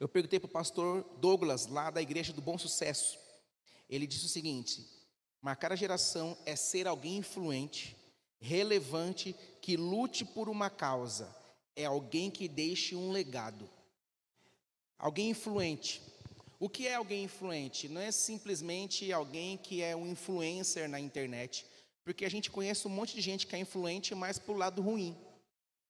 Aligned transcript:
Eu 0.00 0.08
perguntei 0.08 0.38
para 0.40 0.46
o 0.46 0.50
pastor 0.50 1.04
Douglas, 1.20 1.66
lá 1.66 1.90
da 1.90 2.00
Igreja 2.00 2.32
do 2.32 2.40
Bom 2.40 2.56
Sucesso. 2.56 3.18
Ele 3.90 4.06
disse 4.06 4.26
o 4.26 4.28
seguinte: 4.28 4.86
marcar 5.42 5.72
a 5.72 5.76
geração 5.76 6.36
é 6.46 6.56
ser 6.56 6.86
alguém 6.86 7.18
influente, 7.18 7.96
relevante, 8.40 9.34
que 9.60 9.76
lute 9.76 10.24
por 10.24 10.48
uma 10.48 10.70
causa. 10.70 11.28
É 11.74 11.84
alguém 11.84 12.30
que 12.30 12.48
deixe 12.48 12.96
um 12.96 13.10
legado. 13.10 13.68
Alguém 14.98 15.30
influente. 15.30 16.02
O 16.60 16.68
que 16.68 16.88
é 16.88 16.94
alguém 16.94 17.24
influente? 17.24 17.88
Não 17.88 18.00
é 18.00 18.10
simplesmente 18.10 19.12
alguém 19.12 19.56
que 19.56 19.80
é 19.82 19.94
um 19.94 20.06
influencer 20.06 20.88
na 20.88 20.98
internet, 20.98 21.64
porque 22.04 22.24
a 22.24 22.28
gente 22.28 22.50
conhece 22.50 22.86
um 22.86 22.90
monte 22.90 23.14
de 23.14 23.20
gente 23.20 23.46
que 23.46 23.54
é 23.54 23.58
influente, 23.58 24.14
mas 24.14 24.38
para 24.38 24.52
o 24.52 24.56
lado 24.56 24.82
ruim. 24.82 25.16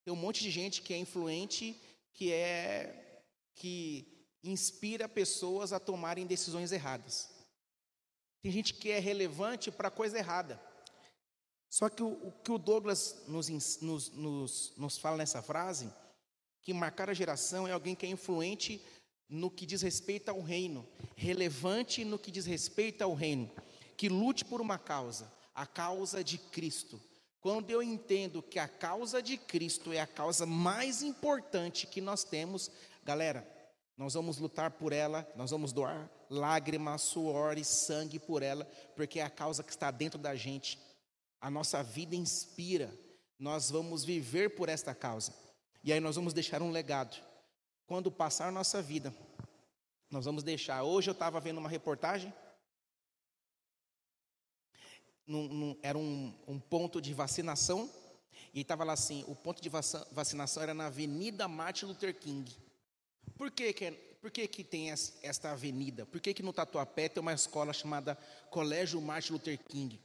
Tem 0.05 0.13
um 0.13 0.17
monte 0.17 0.43
de 0.43 0.51
gente 0.51 0.83
que 0.83 0.93
é 0.93 0.99
influente, 0.99 1.81
que 2.13 2.33
é 2.33 3.23
que 3.55 4.07
inspira 4.45 5.09
pessoas 5.09 5.73
a 5.73 5.81
tomarem 5.81 6.27
decisões 6.27 6.71
erradas. 6.71 7.29
Tem 8.41 8.53
gente 8.53 8.75
que 8.75 8.91
é 8.91 8.99
relevante 8.99 9.71
para 9.71 9.91
coisa 9.91 10.19
errada. 10.19 10.63
Só 11.69 11.89
que 11.89 12.03
o, 12.03 12.29
o 12.29 12.33
que 12.33 12.53
o 12.53 12.59
Douglas 12.59 13.25
nos, 13.27 13.49
nos, 13.81 14.11
nos, 14.11 14.73
nos 14.77 14.99
fala 14.99 15.17
nessa 15.17 15.43
frase, 15.43 15.93
que 16.63 16.73
marcar 16.73 17.11
a 17.11 17.15
geração 17.15 17.67
é 17.67 17.73
alguém 17.73 17.95
que 17.95 18.07
é 18.07 18.09
influente 18.09 18.85
no 19.29 19.51
que 19.51 19.67
diz 19.67 19.83
respeito 19.83 20.31
ao 20.31 20.41
reino, 20.41 20.87
relevante 21.17 22.05
no 22.05 22.19
que 22.19 22.31
diz 22.31 22.47
respeito 22.47 23.03
ao 23.03 23.15
reino, 23.15 23.51
que 23.97 24.09
lute 24.09 24.45
por 24.45 24.61
uma 24.61 24.79
causa, 24.79 25.31
a 25.55 25.67
causa 25.67 26.25
de 26.25 26.39
Cristo. 26.39 27.01
Quando 27.41 27.71
eu 27.71 27.83
entendo 27.83 28.43
que 28.43 28.59
a 28.59 28.67
causa 28.67 29.23
de 29.23 29.37
Cristo 29.37 29.93
é 29.93 30.01
a 30.01 30.07
causa 30.07 30.45
mais 30.45 31.03
importante 31.03 31.87
que 31.87 32.01
nós 32.01 32.25
temos, 32.25 32.71
Galera, 33.09 33.51
nós 33.97 34.13
vamos 34.13 34.37
lutar 34.37 34.73
por 34.73 34.93
ela, 34.93 35.27
nós 35.35 35.51
vamos 35.51 35.73
doar 35.73 36.11
lágrimas, 36.29 37.01
suor 37.01 37.57
e 37.57 37.65
sangue 37.65 38.19
por 38.19 38.43
ela, 38.43 38.67
porque 38.95 39.19
é 39.19 39.23
a 39.23 39.31
causa 39.31 39.63
que 39.63 39.71
está 39.71 39.91
dentro 39.91 40.19
da 40.19 40.35
gente. 40.35 40.79
A 41.41 41.51
nossa 41.51 41.83
vida 41.83 42.15
inspira, 42.15 42.93
nós 43.39 43.71
vamos 43.71 44.05
viver 44.05 44.51
por 44.51 44.69
esta 44.69 44.95
causa. 44.95 45.33
E 45.83 45.91
aí 45.91 46.01
nós 46.01 46.17
vamos 46.17 46.35
deixar 46.35 46.61
um 46.61 46.71
legado. 46.71 47.17
Quando 47.89 48.13
passar 48.13 48.53
nossa 48.53 48.83
vida, 48.83 49.15
nós 50.11 50.27
vamos 50.27 50.43
deixar. 50.43 50.83
Hoje 50.83 51.09
eu 51.09 51.13
estava 51.13 51.41
vendo 51.41 51.57
uma 51.57 51.71
reportagem, 51.71 52.31
num, 55.27 55.49
num, 55.49 55.79
era 55.83 55.97
um, 55.97 56.35
um 56.47 56.61
ponto 56.61 57.01
de 57.01 57.15
vacinação, 57.15 57.91
e 58.53 58.61
estava 58.61 58.85
lá 58.85 58.93
assim: 58.93 59.25
o 59.27 59.35
ponto 59.35 59.63
de 59.63 59.71
vacinação 59.71 60.63
era 60.63 60.75
na 60.75 60.89
Avenida 60.89 61.49
Martin 61.49 61.87
Luther 61.87 62.15
King. 62.15 62.55
Por 63.39 63.51
que, 63.51 63.73
que, 63.73 63.91
por 63.91 64.31
que, 64.31 64.47
que 64.47 64.63
tem 64.63 64.91
esta 64.91 65.53
avenida? 65.53 66.05
Por 66.05 66.21
que, 66.21 66.35
que 66.35 66.43
no 66.43 66.53
Tatuapé 66.53 67.09
tem 67.09 67.23
uma 67.23 67.33
escola 67.33 67.73
chamada 67.73 68.19
Colégio 68.51 69.01
Martin 69.01 69.33
Luther 69.33 69.59
King? 69.67 69.99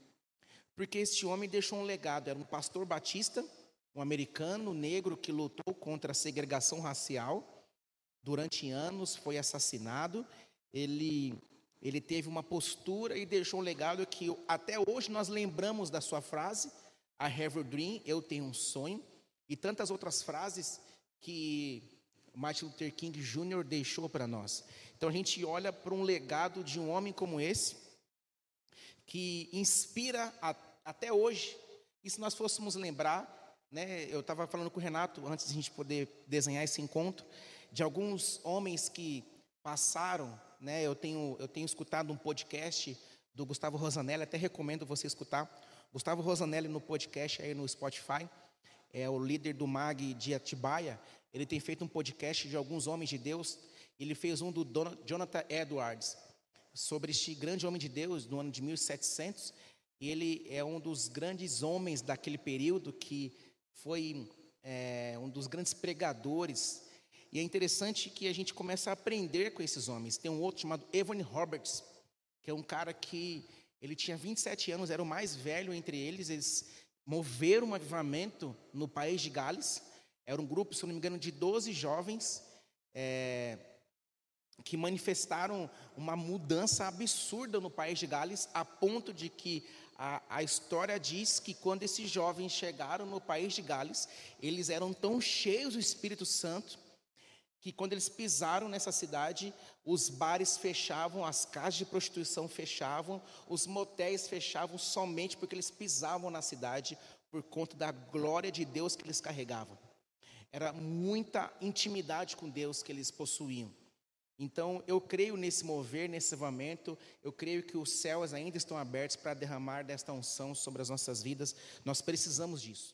Porque 0.73 0.99
este 0.99 1.25
homem 1.25 1.49
deixou 1.49 1.79
um 1.79 1.83
legado, 1.83 2.29
era 2.29 2.39
um 2.39 2.45
pastor 2.45 2.85
batista, 2.85 3.43
um 3.93 4.01
americano 4.01 4.73
negro 4.73 5.17
que 5.17 5.33
lutou 5.33 5.75
contra 5.75 6.11
a 6.11 6.15
segregação 6.15 6.79
racial. 6.79 7.52
Durante 8.23 8.69
anos 8.69 9.16
foi 9.16 9.38
assassinado. 9.38 10.25
Ele, 10.73 11.33
ele 11.81 11.99
teve 11.99 12.29
uma 12.29 12.41
postura 12.41 13.17
e 13.17 13.25
deixou 13.25 13.59
um 13.59 13.63
legado 13.63 14.05
que 14.07 14.35
até 14.47 14.75
hoje 14.79 15.11
nós 15.11 15.27
lembramos 15.27 15.89
da 15.89 15.99
sua 15.99 16.21
frase, 16.21 16.69
I 17.19 17.25
have 17.25 17.59
a 17.59 17.63
dream, 17.63 18.01
eu 18.05 18.21
tenho 18.21 18.45
um 18.45 18.53
sonho, 18.53 19.03
e 19.47 19.55
tantas 19.55 19.91
outras 19.91 20.23
frases 20.23 20.79
que 21.19 21.83
Martin 22.33 22.66
Luther 22.66 22.94
King 22.94 23.19
Jr. 23.19 23.63
deixou 23.63 24.09
para 24.09 24.25
nós. 24.25 24.63
Então 24.95 25.09
a 25.09 25.11
gente 25.11 25.44
olha 25.45 25.72
para 25.72 25.94
um 25.94 26.01
legado 26.01 26.63
de 26.63 26.79
um 26.79 26.90
homem 26.90 27.13
como 27.13 27.40
esse, 27.40 27.75
que 29.05 29.50
inspira 29.51 30.34
a, 30.41 30.55
até 30.84 31.11
hoje. 31.11 31.57
E 32.03 32.09
se 32.09 32.19
nós 32.19 32.34
fôssemos 32.34 32.75
lembrar, 32.75 33.57
né, 33.72 34.05
eu 34.09 34.22
estava 34.22 34.47
falando 34.47 34.72
com 34.72 34.79
o 34.79 34.84
Renato 34.84 35.25
antes 35.28 35.45
de 35.45 35.51
a 35.51 35.55
gente 35.55 35.72
poder 35.72 36.23
desenhar 36.28 36.63
esse 36.63 36.81
encontro, 36.81 37.25
de 37.73 37.84
alguns 37.84 38.39
homens 38.45 38.88
que 38.88 39.25
passaram, 39.61 40.39
né, 40.61 40.81
eu 40.84 40.95
tenho, 40.95 41.35
eu 41.39 41.47
tenho 41.47 41.66
escutado 41.66 42.13
um 42.13 42.17
podcast 42.17 42.97
do 43.34 43.45
Gustavo 43.45 43.75
Rosanelli, 43.75 44.23
até 44.23 44.38
recomendo 44.38 44.85
você 44.85 45.07
escutar. 45.07 45.51
Gustavo 45.91 46.22
Rosanelli 46.22 46.69
no 46.69 46.79
podcast 46.79 47.41
aí 47.41 47.53
no 47.53 47.67
Spotify, 47.67 48.29
é 48.94 49.09
o 49.09 49.19
líder 49.19 49.53
do 49.53 49.67
MAG 49.67 50.13
de 50.13 50.34
Atibaia, 50.34 50.97
ele 51.34 51.47
tem 51.47 51.59
feito 51.59 51.84
um 51.84 51.88
podcast 51.88 52.47
de 52.47 52.56
alguns 52.56 52.85
homens 52.85 53.09
de 53.09 53.17
Deus. 53.17 53.57
Ele 54.00 54.13
fez 54.13 54.40
um 54.41 54.51
do 54.51 54.63
Jonathan 55.03 55.44
Edwards, 55.50 56.16
sobre 56.73 57.11
este 57.11 57.34
grande 57.34 57.66
homem 57.66 57.79
de 57.79 57.90
Deus, 57.90 58.28
no 58.28 58.40
ano 58.40 58.51
de 58.51 58.61
1700. 58.61 59.51
E 60.00 60.09
ele 60.11 60.45
é 60.47 60.63
um 60.63 60.79
dos 60.79 61.07
grandes 61.07 61.63
homens 61.63 62.03
daquele 62.03 62.38
período, 62.38 62.94
que 62.94 63.35
foi 63.72 64.29
é, 64.61 65.17
um 65.19 65.28
dos 65.28 65.47
grandes 65.47 65.73
pregadores. 65.73 66.84
E 67.33 67.39
é 67.39 67.41
interessante 67.41 68.11
que 68.11 68.27
a 68.27 68.33
gente 68.33 68.53
começa 68.53 68.91
a 68.91 68.94
aprender 68.94 69.55
com 69.55 69.63
esses 69.63 69.89
homens. 69.89 70.17
Tem 70.17 70.29
um 70.29 70.39
outro 70.39 70.61
chamado 70.61 70.85
Evan 70.94 71.19
Roberts, 71.23 71.83
que 72.44 72.51
é 72.51 72.53
um 72.53 72.61
cara 72.61 72.94
que 72.94 73.44
ele 73.81 73.95
tinha 73.95 74.16
27 74.16 74.71
anos, 74.71 74.91
era 74.91 75.01
o 75.01 75.05
mais 75.05 75.35
velho 75.35 75.73
entre 75.73 75.97
eles. 75.97 76.29
Eles 76.29 76.69
moveram 77.03 77.69
um 77.69 77.73
avivamento 77.73 78.55
no 78.72 78.88
país 78.88 79.19
de 79.19 79.31
Gales. 79.31 79.81
Era 80.27 80.39
um 80.39 80.45
grupo, 80.45 80.75
se 80.75 80.83
não 80.83 80.89
me 80.89 80.97
engano, 80.97 81.17
de 81.17 81.31
12 81.31 81.73
jovens 81.73 82.43
é, 82.93 83.57
que 84.63 84.77
manifestaram 84.77 85.67
uma 85.97 86.16
mudança 86.16 86.85
absurda 86.85 87.59
no 87.59 87.72
país 87.72 87.97
de 87.97 88.05
Gales, 88.05 88.47
a 88.53 88.63
ponto 88.63 89.11
de 89.11 89.27
que 89.27 89.67
a, 89.97 90.22
a, 90.29 90.43
história 90.43 90.99
diz 90.99 91.39
que 91.39 91.55
quando 91.55 91.81
esses 91.81 92.11
jovens 92.11 92.51
chegaram 92.51 93.07
no 93.07 93.19
país 93.19 93.53
de 93.53 93.63
Gales, 93.63 94.07
eles 94.39 94.69
eram 94.69 94.93
tão 94.93 95.19
cheios 95.19 95.73
do 95.73 95.79
Espírito 95.79 96.27
Santo 96.27 96.82
que 97.63 97.72
quando 97.72 97.94
eles 97.94 98.09
pisaram 98.09 98.68
nessa 98.68 98.91
cidade, 98.91 99.53
os 99.85 100.09
bares 100.09 100.57
fechavam, 100.57 101.24
as 101.24 101.46
casas 101.46 101.75
de 101.75 101.85
prostituição 101.85 102.46
fechavam, 102.46 103.22
os 103.47 103.66
motéis 103.66 104.28
fechavam 104.28 104.78
somente 104.78 105.38
porque 105.38 105.56
eles 105.56 105.72
pisavam 105.72 106.29
na 106.29 106.41
cidade 106.41 106.97
por 107.31 107.41
conta 107.41 107.78
da 107.78 107.90
glória 107.90 108.52
de 108.52 108.66
Deus 108.66 108.97
que 108.97 109.06
eles 109.06 109.22
carregavam. 109.22 109.79
Era 110.52 110.73
muita 110.73 111.50
intimidade 111.62 112.35
com 112.35 112.50
Deus 112.50 112.84
que 112.84 112.91
eles 112.91 113.09
possuíam. 113.09 113.73
Então, 114.38 114.84
eu 114.85 115.00
creio 115.00 115.38
nesse 115.38 115.63
mover, 115.63 116.09
nesse 116.09 116.34
avamento, 116.34 116.97
eu 117.23 117.31
creio 117.31 117.63
que 117.63 117.78
os 117.78 117.94
céus 117.94 118.34
ainda 118.34 118.57
estão 118.57 118.78
abertos 118.78 119.16
para 119.16 119.34
derramar 119.34 119.84
desta 119.84 120.12
unção 120.12 120.53
sobre 120.53 120.81
as 120.81 120.90
nossas 120.90 121.23
vidas. 121.23 121.56
Nós 121.85 122.02
precisamos 122.02 122.62
disso. 122.62 122.94